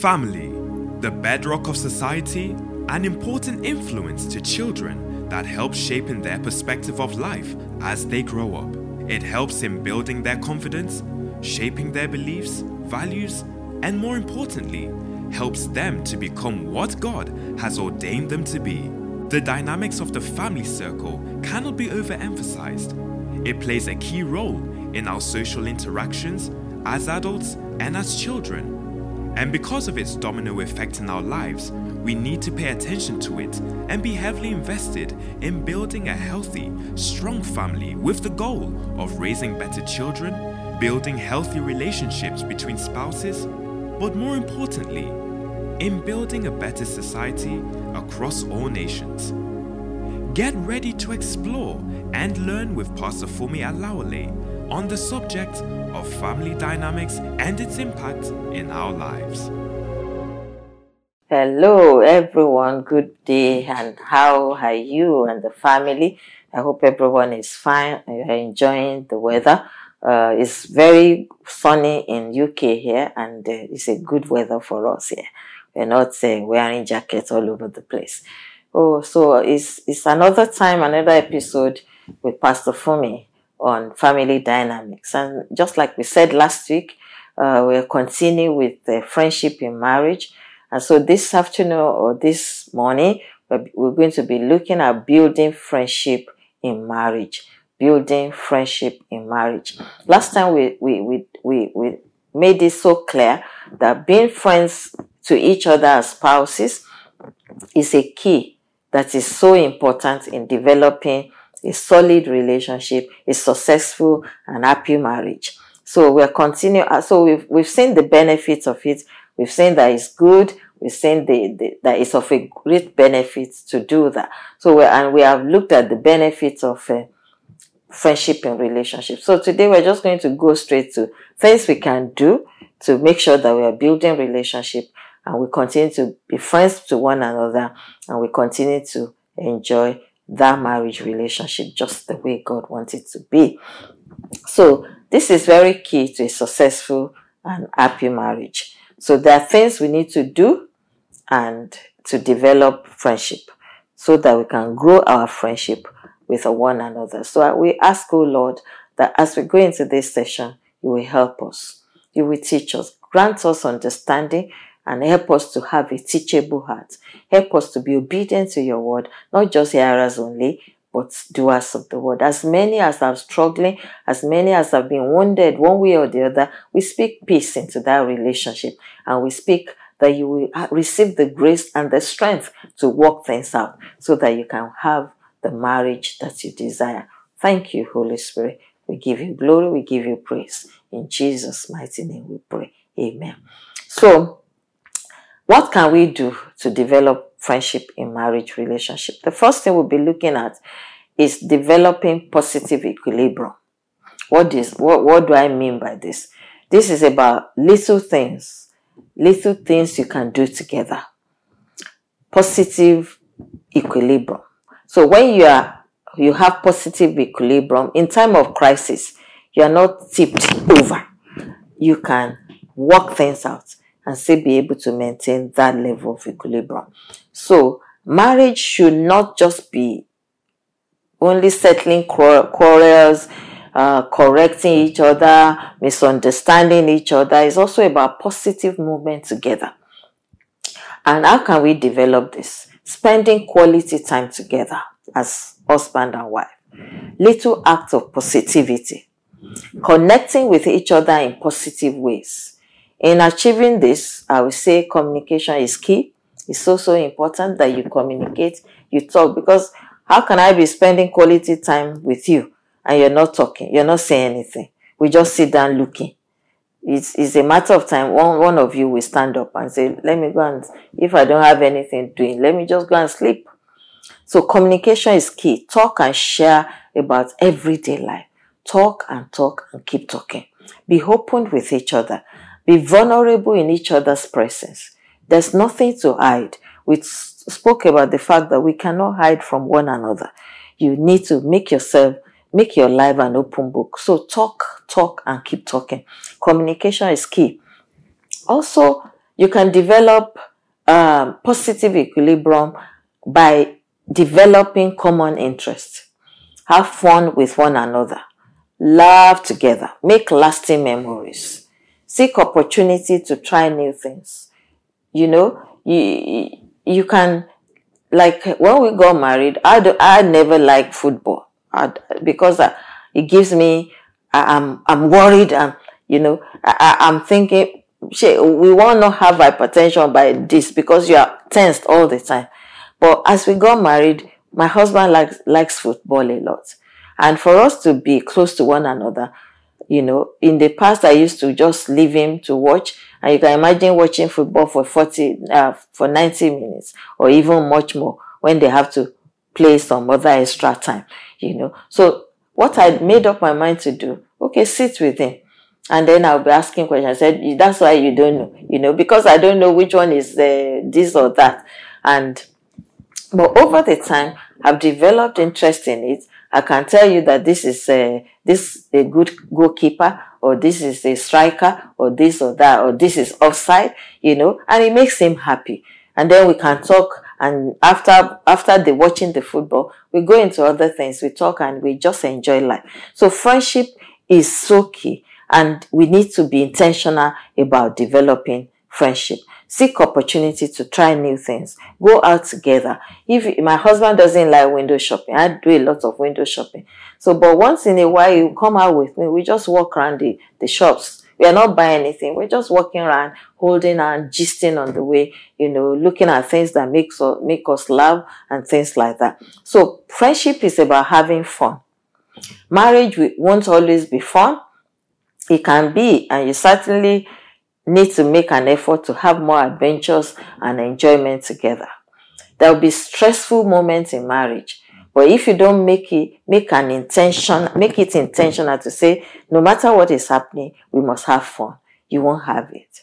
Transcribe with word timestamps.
Family, 0.00 0.48
the 1.00 1.10
bedrock 1.10 1.68
of 1.68 1.76
society, 1.76 2.56
an 2.88 3.04
important 3.04 3.66
influence 3.66 4.24
to 4.28 4.40
children 4.40 5.28
that 5.28 5.44
helps 5.44 5.76
shaping 5.76 6.22
their 6.22 6.38
perspective 6.38 7.02
of 7.02 7.18
life 7.18 7.54
as 7.82 8.06
they 8.06 8.22
grow 8.22 8.54
up. 8.54 9.10
It 9.10 9.22
helps 9.22 9.62
in 9.62 9.82
building 9.82 10.22
their 10.22 10.38
confidence, 10.38 11.02
shaping 11.42 11.92
their 11.92 12.08
beliefs, 12.08 12.62
values, 12.84 13.44
and 13.82 13.98
more 13.98 14.16
importantly, 14.16 14.90
helps 15.34 15.66
them 15.66 16.02
to 16.04 16.16
become 16.16 16.72
what 16.72 16.98
God 16.98 17.28
has 17.58 17.78
ordained 17.78 18.30
them 18.30 18.44
to 18.44 18.58
be. 18.58 18.90
The 19.28 19.42
dynamics 19.42 20.00
of 20.00 20.14
the 20.14 20.20
family 20.22 20.64
circle 20.64 21.22
cannot 21.42 21.76
be 21.76 21.88
overemphasized. 21.88 23.46
It 23.46 23.60
plays 23.60 23.86
a 23.86 23.96
key 23.96 24.22
role 24.22 24.62
in 24.94 25.06
our 25.06 25.20
social 25.20 25.66
interactions 25.66 26.50
as 26.86 27.06
adults 27.06 27.58
and 27.80 27.98
as 27.98 28.18
children. 28.18 28.79
And 29.36 29.52
because 29.52 29.88
of 29.88 29.96
its 29.96 30.16
domino 30.16 30.60
effect 30.60 31.00
in 31.00 31.08
our 31.08 31.22
lives, 31.22 31.72
we 32.02 32.14
need 32.14 32.42
to 32.42 32.52
pay 32.52 32.68
attention 32.68 33.20
to 33.20 33.40
it 33.40 33.60
and 33.88 34.02
be 34.02 34.12
heavily 34.12 34.50
invested 34.50 35.14
in 35.40 35.64
building 35.64 36.08
a 36.08 36.14
healthy, 36.14 36.72
strong 36.96 37.42
family 37.42 37.94
with 37.94 38.22
the 38.22 38.30
goal 38.30 38.74
of 39.00 39.18
raising 39.18 39.58
better 39.58 39.82
children, 39.82 40.78
building 40.80 41.16
healthy 41.16 41.60
relationships 41.60 42.42
between 42.42 42.76
spouses, 42.76 43.46
but 43.98 44.16
more 44.16 44.36
importantly, 44.36 45.08
in 45.84 46.00
building 46.04 46.46
a 46.46 46.50
better 46.50 46.84
society 46.84 47.62
across 47.94 48.44
all 48.44 48.68
nations. 48.68 49.32
Get 50.34 50.54
ready 50.54 50.92
to 50.94 51.12
explore 51.12 51.80
and 52.12 52.36
learn 52.46 52.74
with 52.74 52.96
Pastor 52.96 53.26
Fumi 53.26 53.60
Alawale 53.60 54.28
on 54.70 54.86
the 54.86 54.96
subject 54.96 55.56
of 55.92 56.06
family 56.14 56.54
dynamics 56.54 57.18
and 57.38 57.60
its 57.60 57.78
impact 57.78 58.26
in 58.52 58.70
our 58.70 58.92
lives. 58.92 59.50
Hello, 61.28 62.00
everyone. 62.00 62.82
Good 62.82 63.24
day, 63.24 63.64
and 63.64 63.98
how 63.98 64.52
are 64.54 64.74
you 64.74 65.24
and 65.24 65.42
the 65.42 65.50
family? 65.50 66.18
I 66.52 66.60
hope 66.60 66.82
everyone 66.82 67.32
is 67.32 67.50
fine 67.50 68.02
you're 68.06 68.30
enjoying 68.30 69.06
the 69.08 69.18
weather. 69.18 69.68
Uh, 70.02 70.34
it's 70.38 70.64
very 70.64 71.28
sunny 71.46 72.04
in 72.08 72.40
UK 72.40 72.78
here, 72.78 73.12
and 73.16 73.46
uh, 73.48 73.52
it's 73.52 73.88
a 73.88 73.98
good 73.98 74.28
weather 74.28 74.60
for 74.60 74.88
us 74.94 75.10
here. 75.10 75.26
We're 75.74 75.86
not 75.86 76.12
uh, 76.24 76.40
wearing 76.42 76.84
jackets 76.86 77.30
all 77.30 77.48
over 77.48 77.68
the 77.68 77.82
place. 77.82 78.22
Oh, 78.72 79.00
so 79.02 79.36
it's 79.36 79.80
it's 79.86 80.06
another 80.06 80.46
time, 80.46 80.82
another 80.82 81.12
episode 81.12 81.80
with 82.22 82.40
Pastor 82.40 82.72
Fumi 82.72 83.26
on 83.60 83.94
family 83.94 84.38
dynamics, 84.38 85.14
and 85.14 85.44
just 85.54 85.76
like 85.76 85.96
we 85.98 86.04
said 86.04 86.32
last 86.32 86.68
week, 86.70 86.96
uh, 87.36 87.64
we'll 87.66 87.86
continue 87.86 88.52
with 88.52 88.82
the 88.84 89.02
friendship 89.06 89.60
in 89.60 89.78
marriage. 89.78 90.32
And 90.72 90.82
so 90.82 90.98
this 90.98 91.34
afternoon 91.34 91.78
or 91.78 92.14
this 92.14 92.72
morning, 92.72 93.20
we're 93.48 93.90
going 93.90 94.12
to 94.12 94.22
be 94.22 94.38
looking 94.38 94.80
at 94.80 95.06
building 95.06 95.52
friendship 95.52 96.28
in 96.62 96.86
marriage. 96.86 97.48
Building 97.78 98.30
friendship 98.32 99.00
in 99.10 99.28
marriage. 99.28 99.78
Last 100.06 100.34
time 100.34 100.54
we, 100.54 100.76
we, 100.80 101.00
we, 101.00 101.26
we, 101.42 101.72
we 101.74 101.98
made 102.34 102.62
it 102.62 102.72
so 102.72 102.96
clear 102.96 103.42
that 103.78 104.06
being 104.06 104.28
friends 104.28 104.94
to 105.24 105.36
each 105.36 105.66
other 105.66 105.86
as 105.86 106.10
spouses 106.10 106.86
is 107.74 107.94
a 107.94 108.12
key 108.12 108.58
that 108.92 109.14
is 109.14 109.26
so 109.26 109.54
important 109.54 110.28
in 110.28 110.46
developing 110.46 111.32
a 111.64 111.72
solid 111.72 112.26
relationship, 112.26 113.08
a 113.26 113.34
successful 113.34 114.24
and 114.46 114.64
happy 114.64 114.96
marriage. 114.96 115.56
So 115.84 116.12
we're 116.12 116.28
continuing. 116.28 116.86
So 117.02 117.24
we've, 117.24 117.46
we've 117.48 117.68
seen 117.68 117.94
the 117.94 118.02
benefits 118.02 118.66
of 118.66 118.84
it 118.86 119.02
We've 119.40 119.50
seen 119.50 119.74
that 119.76 119.90
it's 119.92 120.14
good. 120.14 120.52
We've 120.80 120.92
seen 120.92 121.24
the, 121.24 121.56
the, 121.58 121.78
that 121.82 121.98
it's 121.98 122.14
of 122.14 122.30
a 122.30 122.46
great 122.62 122.94
benefit 122.94 123.54
to 123.68 123.80
do 123.82 124.10
that. 124.10 124.28
So, 124.58 124.76
we 124.76 124.84
and 124.84 125.14
we 125.14 125.22
have 125.22 125.46
looked 125.46 125.72
at 125.72 125.88
the 125.88 125.96
benefits 125.96 126.62
of 126.62 126.84
uh, 126.90 127.04
friendship 127.90 128.44
and 128.44 128.60
relationship. 128.60 129.20
So 129.20 129.38
today 129.38 129.66
we're 129.66 129.82
just 129.82 130.02
going 130.02 130.18
to 130.18 130.36
go 130.36 130.52
straight 130.52 130.92
to 130.92 131.10
things 131.38 131.66
we 131.66 131.76
can 131.76 132.12
do 132.14 132.46
to 132.80 132.98
make 132.98 133.18
sure 133.18 133.38
that 133.38 133.56
we 133.56 133.62
are 133.62 133.72
building 133.72 134.18
relationship 134.18 134.90
and 135.24 135.40
we 135.40 135.46
continue 135.50 135.90
to 135.94 136.14
be 136.28 136.36
friends 136.36 136.80
to 136.80 136.98
one 136.98 137.22
another 137.22 137.74
and 138.08 138.20
we 138.20 138.28
continue 138.28 138.84
to 138.84 139.14
enjoy 139.38 139.98
that 140.30 140.60
marriage 140.60 141.00
relationship 141.00 141.74
just 141.74 142.06
the 142.06 142.16
way 142.16 142.42
God 142.44 142.64
wants 142.68 142.94
it 142.94 143.06
to 143.12 143.20
be. 143.30 143.58
So 144.46 144.86
this 145.10 145.30
is 145.30 145.44
very 145.44 145.74
key 145.74 146.12
to 146.14 146.24
a 146.24 146.28
successful 146.28 147.14
and 147.44 147.66
happy 147.76 148.08
marriage. 148.08 148.76
So 148.98 149.16
there 149.16 149.40
are 149.40 149.46
things 149.46 149.80
we 149.80 149.88
need 149.88 150.10
to 150.10 150.24
do 150.24 150.68
and 151.30 151.76
to 152.04 152.18
develop 152.18 152.86
friendship 152.86 153.40
so 153.96 154.16
that 154.16 154.38
we 154.38 154.44
can 154.44 154.74
grow 154.74 155.00
our 155.00 155.26
friendship 155.26 155.86
with 156.28 156.46
one 156.46 156.80
another. 156.80 157.24
So 157.24 157.54
we 157.56 157.78
ask, 157.80 158.12
oh 158.12 158.22
Lord, 158.22 158.60
that 158.96 159.14
as 159.18 159.36
we 159.36 159.42
go 159.42 159.58
into 159.58 159.84
this 159.84 160.14
session, 160.14 160.54
you 160.82 160.90
will 160.90 161.04
help 161.04 161.42
us. 161.42 161.82
You 162.12 162.24
will 162.26 162.38
teach 162.38 162.74
us, 162.74 162.96
grant 163.10 163.44
us 163.44 163.64
understanding, 163.64 164.50
and 164.90 165.04
help 165.04 165.30
us 165.30 165.52
to 165.52 165.60
have 165.60 165.92
a 165.92 165.98
teachable 165.98 166.62
heart. 166.62 166.96
Help 167.30 167.54
us 167.54 167.72
to 167.72 167.78
be 167.78 167.94
obedient 167.94 168.50
to 168.50 168.60
your 168.60 168.80
word, 168.80 169.08
not 169.32 169.52
just 169.52 169.70
hearers 169.70 170.18
only, 170.18 170.60
but 170.92 171.14
doers 171.30 171.76
of 171.76 171.88
the 171.90 171.98
word. 172.00 172.20
As 172.20 172.44
many 172.44 172.80
as 172.80 173.00
are 173.00 173.14
struggling, 173.14 173.78
as 174.04 174.24
many 174.24 174.52
as 174.52 174.72
have 174.72 174.88
been 174.88 175.12
wounded 175.12 175.60
one 175.60 175.78
way 175.78 175.96
or 175.96 176.08
the 176.08 176.24
other, 176.24 176.50
we 176.72 176.80
speak 176.80 177.24
peace 177.24 177.56
into 177.56 177.78
that 177.78 178.00
relationship 178.00 178.74
and 179.06 179.22
we 179.22 179.30
speak 179.30 179.70
that 180.00 180.16
you 180.16 180.26
will 180.26 180.48
receive 180.72 181.14
the 181.14 181.30
grace 181.30 181.70
and 181.76 181.92
the 181.92 182.00
strength 182.00 182.52
to 182.78 182.88
work 182.88 183.24
things 183.24 183.54
out 183.54 183.78
so 184.00 184.16
that 184.16 184.30
you 184.30 184.44
can 184.44 184.72
have 184.82 185.12
the 185.44 185.52
marriage 185.52 186.18
that 186.18 186.42
you 186.42 186.50
desire. 186.50 187.08
Thank 187.38 187.74
you, 187.74 187.86
Holy 187.92 188.16
Spirit. 188.16 188.60
We 188.88 188.96
give 188.96 189.20
you 189.20 189.34
glory, 189.34 189.70
we 189.70 189.82
give 189.82 190.04
you 190.04 190.16
praise. 190.16 190.66
In 190.90 191.08
Jesus' 191.08 191.70
mighty 191.70 192.02
name 192.02 192.28
we 192.28 192.38
pray. 192.38 192.72
Amen. 192.98 193.36
So, 193.86 194.39
what 195.50 195.72
can 195.72 195.90
we 195.90 196.06
do 196.06 196.36
to 196.58 196.70
develop 196.70 197.30
friendship 197.40 197.90
in 197.96 198.14
marriage 198.14 198.56
relationship. 198.56 199.16
The 199.24 199.32
first 199.32 199.64
thing 199.64 199.74
we'll 199.74 199.82
be 199.82 199.98
looking 199.98 200.36
at 200.36 200.56
is 201.18 201.40
developing 201.40 202.28
positive 202.30 202.84
equilibrium. 202.84 203.54
What 204.28 204.54
is 204.54 204.74
what, 204.74 205.04
what 205.04 205.26
do 205.26 205.34
I 205.34 205.48
mean 205.48 205.80
by 205.80 205.96
this? 205.96 206.28
This 206.70 206.88
is 206.88 207.02
about 207.02 207.50
little 207.56 207.98
things, 207.98 208.68
little 209.16 209.54
things 209.54 209.98
you 209.98 210.04
can 210.04 210.30
do 210.30 210.46
together. 210.46 211.02
Positive 212.30 213.18
equilibrium. 213.74 214.42
So 214.86 215.08
when 215.08 215.34
you 215.34 215.46
are 215.46 215.84
you 216.16 216.32
have 216.34 216.62
positive 216.62 217.18
equilibrium 217.18 217.90
in 217.94 218.06
time 218.06 218.36
of 218.36 218.54
crisis, 218.54 219.14
you 219.54 219.64
are 219.64 219.68
not 219.68 220.12
tipped 220.12 220.46
over. 220.70 221.08
You 221.76 221.96
can 221.96 222.38
work 222.76 223.16
things 223.16 223.44
out 223.44 223.74
and 224.10 224.18
still 224.18 224.42
be 224.42 224.58
able 224.58 224.74
to 224.74 224.90
maintain 224.92 225.52
that 225.52 225.76
level 225.76 226.16
of 226.16 226.26
equilibrium. 226.26 226.86
So, 227.32 227.80
marriage 228.04 228.58
should 228.58 228.94
not 228.94 229.38
just 229.38 229.70
be 229.70 230.04
only 231.20 231.50
settling 231.50 232.04
quarrels, 232.04 233.28
uh, 233.72 234.02
correcting 234.08 234.88
each 234.88 234.98
other, 234.98 235.56
misunderstanding 235.80 236.88
each 236.88 237.12
other. 237.12 237.36
It's 237.42 237.56
also 237.56 237.86
about 237.86 238.18
positive 238.18 238.80
movement 238.80 239.26
together. 239.26 239.74
And 241.06 241.24
how 241.24 241.44
can 241.44 241.62
we 241.62 241.74
develop 241.74 242.32
this? 242.32 242.66
Spending 242.82 243.46
quality 243.46 244.00
time 244.00 244.28
together 244.30 244.80
as 245.14 245.54
husband 245.68 246.16
and 246.16 246.30
wife. 246.30 246.48
Little 247.20 247.62
acts 247.64 247.94
of 247.94 248.12
positivity. 248.12 249.08
Connecting 249.84 250.48
with 250.48 250.66
each 250.66 250.90
other 250.90 251.12
in 251.12 251.36
positive 251.36 251.94
ways 251.94 252.56
in 253.00 253.20
achieving 253.20 253.80
this, 253.80 254.24
I 254.28 254.42
would 254.42 254.54
say 254.54 254.86
communication 254.90 255.56
is 255.56 255.76
key. 255.76 256.12
It's 256.46 256.58
so, 256.58 256.76
so 256.76 256.94
important 256.94 257.58
that 257.58 257.76
you 257.76 257.84
communicate, 257.84 258.62
you 258.90 259.06
talk, 259.08 259.34
because 259.34 259.72
how 260.04 260.22
can 260.22 260.38
I 260.38 260.52
be 260.52 260.66
spending 260.66 261.10
quality 261.10 261.56
time 261.56 262.02
with 262.02 262.28
you 262.28 262.52
and 262.84 262.98
you're 263.00 263.10
not 263.10 263.34
talking, 263.34 263.72
you're 263.74 263.84
not 263.84 264.00
saying 264.00 264.34
anything? 264.34 264.68
We 264.98 265.08
just 265.08 265.34
sit 265.34 265.52
down 265.52 265.78
looking. 265.78 266.14
It's, 266.82 267.14
it's 267.18 267.36
a 267.36 267.42
matter 267.42 267.74
of 267.74 267.86
time. 267.86 268.12
One, 268.12 268.38
one 268.38 268.58
of 268.58 268.74
you 268.74 268.88
will 268.88 269.02
stand 269.02 269.36
up 269.36 269.52
and 269.54 269.70
say, 269.70 269.96
let 270.02 270.18
me 270.18 270.32
go 270.32 270.40
and, 270.40 270.64
if 270.98 271.14
I 271.14 271.24
don't 271.24 271.42
have 271.42 271.62
anything 271.62 272.12
doing, 272.16 272.42
let 272.42 272.54
me 272.54 272.66
just 272.66 272.88
go 272.88 272.96
and 272.96 273.10
sleep. 273.10 273.48
So 274.24 274.42
communication 274.42 275.14
is 275.14 275.30
key. 275.30 275.66
Talk 275.66 276.00
and 276.00 276.14
share 276.14 276.72
about 276.96 277.32
everyday 277.38 277.98
life. 277.98 278.26
Talk 278.64 279.04
and 279.08 279.30
talk 279.32 279.68
and 279.72 279.84
keep 279.86 280.08
talking. 280.08 280.46
Be 280.88 281.02
open 281.02 281.50
with 281.50 281.72
each 281.72 281.92
other. 281.92 282.22
Be 282.66 282.78
vulnerable 282.78 283.54
in 283.54 283.70
each 283.70 283.90
other's 283.90 284.26
presence. 284.26 284.96
There's 285.28 285.54
nothing 285.54 285.98
to 286.00 286.14
hide. 286.14 286.56
We 286.86 287.00
spoke 287.02 287.84
about 287.84 288.10
the 288.10 288.18
fact 288.18 288.50
that 288.50 288.60
we 288.60 288.72
cannot 288.72 289.16
hide 289.16 289.42
from 289.42 289.66
one 289.66 289.88
another. 289.88 290.30
You 290.78 290.96
need 290.96 291.24
to 291.26 291.40
make 291.40 291.70
yourself, 291.70 292.16
make 292.52 292.76
your 292.76 292.88
life 292.88 293.18
an 293.18 293.36
open 293.36 293.70
book. 293.70 293.98
So 293.98 294.24
talk, 294.24 294.84
talk, 294.88 295.22
and 295.26 295.44
keep 295.44 295.66
talking. 295.66 296.04
Communication 296.42 297.08
is 297.10 297.26
key. 297.26 297.60
Also, 298.48 299.10
you 299.36 299.48
can 299.48 299.70
develop 299.70 300.38
um, 300.86 301.38
positive 301.44 301.96
equilibrium 301.96 302.76
by 303.26 303.76
developing 304.10 304.96
common 304.96 305.38
interests. 305.38 306.08
Have 306.66 306.88
fun 306.88 307.34
with 307.34 307.56
one 307.58 307.76
another. 307.76 308.20
Laugh 308.78 309.42
together. 309.42 309.90
Make 310.02 310.30
lasting 310.30 310.82
memories. 310.82 311.59
Seek 312.10 312.38
opportunity 312.38 313.20
to 313.20 313.36
try 313.36 313.68
new 313.68 313.92
things. 313.92 314.50
You 315.12 315.28
know, 315.28 315.62
you, 315.84 316.50
you 316.84 317.04
can, 317.04 317.46
like 318.10 318.44
when 318.58 318.82
we 318.82 318.90
got 318.96 319.12
married, 319.12 319.58
I, 319.64 319.78
do, 319.78 319.94
I 320.00 320.22
never 320.22 320.58
liked 320.58 320.92
football 320.92 321.52
I, 321.72 321.92
because 322.24 322.58
I, 322.58 322.74
it 323.14 323.28
gives 323.28 323.52
me, 323.52 323.92
I, 324.32 324.56
I'm, 324.56 324.82
I'm 324.86 325.08
worried 325.08 325.52
and, 325.52 325.76
you 326.08 326.18
know, 326.18 326.42
I, 326.64 326.96
I'm 326.98 327.20
thinking, 327.24 327.84
we 328.00 328.72
want 328.72 329.02
to 329.02 329.10
have 329.12 329.36
hypertension 329.36 330.12
by 330.12 330.32
this 330.32 330.72
because 330.72 331.08
you 331.08 331.14
are 331.14 331.38
tensed 331.48 331.86
all 331.86 332.08
the 332.08 332.18
time. 332.18 332.48
But 332.98 333.22
as 333.24 333.46
we 333.46 333.54
got 333.54 333.80
married, 333.80 334.28
my 334.52 334.66
husband 334.66 335.12
likes, 335.12 335.38
likes 335.46 335.78
football 335.78 336.28
a 336.28 336.40
lot. 336.40 336.74
And 337.20 337.38
for 337.38 337.54
us 337.54 337.80
to 337.84 337.94
be 337.94 338.20
close 338.20 338.56
to 338.56 338.64
one 338.64 338.84
another, 338.84 339.32
you 339.90 340.02
know, 340.02 340.34
in 340.40 340.58
the 340.58 340.68
past, 340.68 341.04
I 341.04 341.10
used 341.10 341.40
to 341.40 341.52
just 341.52 341.88
leave 341.88 342.12
him 342.12 342.38
to 342.40 342.54
watch. 342.54 342.96
And 343.20 343.32
you 343.32 343.40
can 343.40 343.58
imagine 343.58 343.96
watching 343.96 344.28
football 344.28 344.66
for 344.66 344.84
40, 344.84 345.40
uh, 345.50 345.72
for 345.90 346.06
90 346.06 346.48
minutes 346.50 346.94
or 347.18 347.28
even 347.28 347.68
much 347.68 347.96
more 347.96 348.16
when 348.40 348.60
they 348.60 348.68
have 348.68 348.92
to 348.92 349.12
play 349.52 349.78
some 349.78 350.08
other 350.08 350.28
extra 350.28 350.76
time, 350.76 351.06
you 351.40 351.56
know. 351.56 351.74
So 351.88 352.26
what 352.54 352.78
I 352.78 352.98
made 352.98 353.26
up 353.26 353.42
my 353.42 353.52
mind 353.52 353.80
to 353.80 353.90
do, 353.90 354.22
okay, 354.40 354.64
sit 354.64 355.00
with 355.00 355.18
him. 355.18 355.38
And 355.90 356.06
then 356.06 356.24
I'll 356.24 356.38
be 356.38 356.50
asking 356.50 356.86
questions. 356.86 357.16
I 357.16 357.18
said, 357.18 357.58
that's 357.58 357.80
why 357.80 357.92
you 357.94 358.14
don't 358.14 358.36
know, 358.36 358.54
you 358.70 358.78
know, 358.78 358.92
because 358.92 359.26
I 359.26 359.38
don't 359.38 359.58
know 359.58 359.72
which 359.72 359.92
one 359.92 360.12
is 360.12 360.38
uh, 360.38 360.82
this 360.84 361.16
or 361.16 361.30
that. 361.30 361.66
And, 362.04 362.46
but 363.32 363.58
over 363.58 363.82
the 363.82 363.96
time, 363.96 364.36
I've 364.62 364.78
developed 364.78 365.40
interest 365.40 365.88
in 365.88 366.04
it. 366.04 366.22
I 366.52 366.62
can 366.62 366.84
tell 366.84 367.08
you 367.08 367.22
that 367.22 367.44
this 367.44 367.64
is 367.64 367.88
a, 367.88 368.26
this 368.44 368.86
a 368.92 369.04
good 369.04 369.30
goalkeeper 369.54 370.20
or 370.40 370.56
this 370.56 370.82
is 370.82 371.04
a 371.04 371.14
striker 371.14 371.90
or 371.96 372.10
this 372.10 372.42
or 372.42 372.54
that 372.56 372.80
or 372.80 372.92
this 372.92 373.16
is 373.16 373.36
offside, 373.40 373.94
you 374.20 374.34
know, 374.34 374.60
and 374.68 374.82
it 374.82 374.92
makes 374.92 375.18
him 375.18 375.36
happy. 375.36 375.84
And 376.16 376.30
then 376.30 376.48
we 376.48 376.54
can 376.54 376.82
talk 376.82 377.22
and 377.38 377.76
after 377.82 378.38
after 378.46 378.82
the 378.82 378.94
watching 378.94 379.32
the 379.32 379.42
football, 379.42 379.92
we 380.12 380.22
go 380.22 380.40
into 380.40 380.64
other 380.64 380.88
things. 380.88 381.22
We 381.22 381.30
talk 381.30 381.60
and 381.60 381.82
we 381.82 381.94
just 381.94 382.24
enjoy 382.24 382.60
life. 382.60 382.82
So 383.14 383.30
friendship 383.30 383.86
is 384.28 384.54
so 384.54 384.84
key 384.84 385.24
and 385.50 385.86
we 385.92 386.06
need 386.06 386.32
to 386.32 386.44
be 386.44 386.62
intentional 386.62 387.32
about 387.56 387.96
developing 387.96 388.68
friendship 388.88 389.38
seek 389.70 390.00
opportunity 390.00 390.66
to 390.66 390.84
try 390.84 391.14
new 391.14 391.36
things 391.36 391.76
go 392.02 392.20
out 392.24 392.44
together. 392.44 392.98
If 393.28 393.56
my 393.62 393.76
husband 393.76 394.18
doesn't 394.18 394.50
like 394.50 394.72
window 394.72 394.98
shopping 394.98 395.36
i 395.36 395.46
do 395.62 395.70
a 395.70 395.78
lot 395.78 396.04
of 396.04 396.18
window 396.18 396.44
shopping. 396.44 396.86
So 397.20 397.34
but 397.34 397.56
once 397.56 397.86
in 397.86 397.96
a 398.00 398.08
while 398.08 398.34
you 398.34 398.52
come 398.58 398.76
out 398.76 398.96
with 398.96 399.16
me. 399.16 399.28
We 399.28 399.44
just 399.44 399.68
walk 399.68 399.96
around 399.96 400.20
the, 400.20 400.40
the 400.58 400.66
shops. 400.66 401.22
We 401.38 401.46
are 401.46 401.52
not 401.52 401.76
buying 401.76 402.00
anything. 402.00 402.34
We're 402.34 402.48
just 402.48 402.68
walking 402.68 403.00
around 403.00 403.34
holding 403.56 404.00
and 404.00 404.28
gisting 404.32 404.76
on 404.76 404.92
the 404.92 405.04
way 405.04 405.32
you 405.56 405.68
know 405.68 405.94
looking 405.94 406.28
at 406.28 406.50
things 406.50 406.72
that 406.72 406.90
makes 406.90 407.20
us 407.20 407.38
make 407.40 407.62
us 407.68 407.88
laugh 407.88 408.24
and 408.50 408.66
things 408.66 408.96
like 408.96 409.18
that. 409.18 409.40
So 409.62 410.02
friendship 410.08 410.64
is 410.64 410.80
about 410.80 411.06
having 411.06 411.44
fun. 411.44 411.78
Marriage 412.68 413.16
won't 413.38 413.68
always 413.68 414.06
be 414.06 414.18
fun. 414.18 414.58
It 415.48 415.64
can 415.64 415.94
be 415.94 416.28
and 416.28 416.48
you 416.48 416.54
certainly 416.54 417.28
need 417.86 418.12
to 418.12 418.24
make 418.24 418.50
an 418.52 418.68
effort 418.68 419.04
to 419.04 419.14
have 419.14 419.40
more 419.40 419.64
adventures 419.64 420.34
and 420.60 420.80
enjoyment 420.80 421.42
together. 421.44 421.88
There 422.58 422.72
will 422.72 422.80
be 422.80 422.90
stressful 422.90 423.64
moments 423.64 424.12
in 424.12 424.26
marriage, 424.26 424.82
but 425.14 425.28
if 425.28 425.46
you 425.46 425.56
don't 425.56 425.84
make 425.84 426.12
it, 426.12 426.40
make 426.46 426.72
an 426.72 426.90
intention, 426.90 427.68
make 427.74 427.98
it 427.98 428.14
intentional 428.14 428.78
to 428.78 428.90
say, 428.90 429.26
no 429.50 429.60
matter 429.60 429.92
what 429.92 430.10
is 430.10 430.28
happening, 430.28 430.72
we 430.92 431.00
must 431.00 431.24
have 431.24 431.44
fun. 431.44 431.74
You 432.08 432.22
won't 432.22 432.44
have 432.44 432.70
it. 432.72 433.00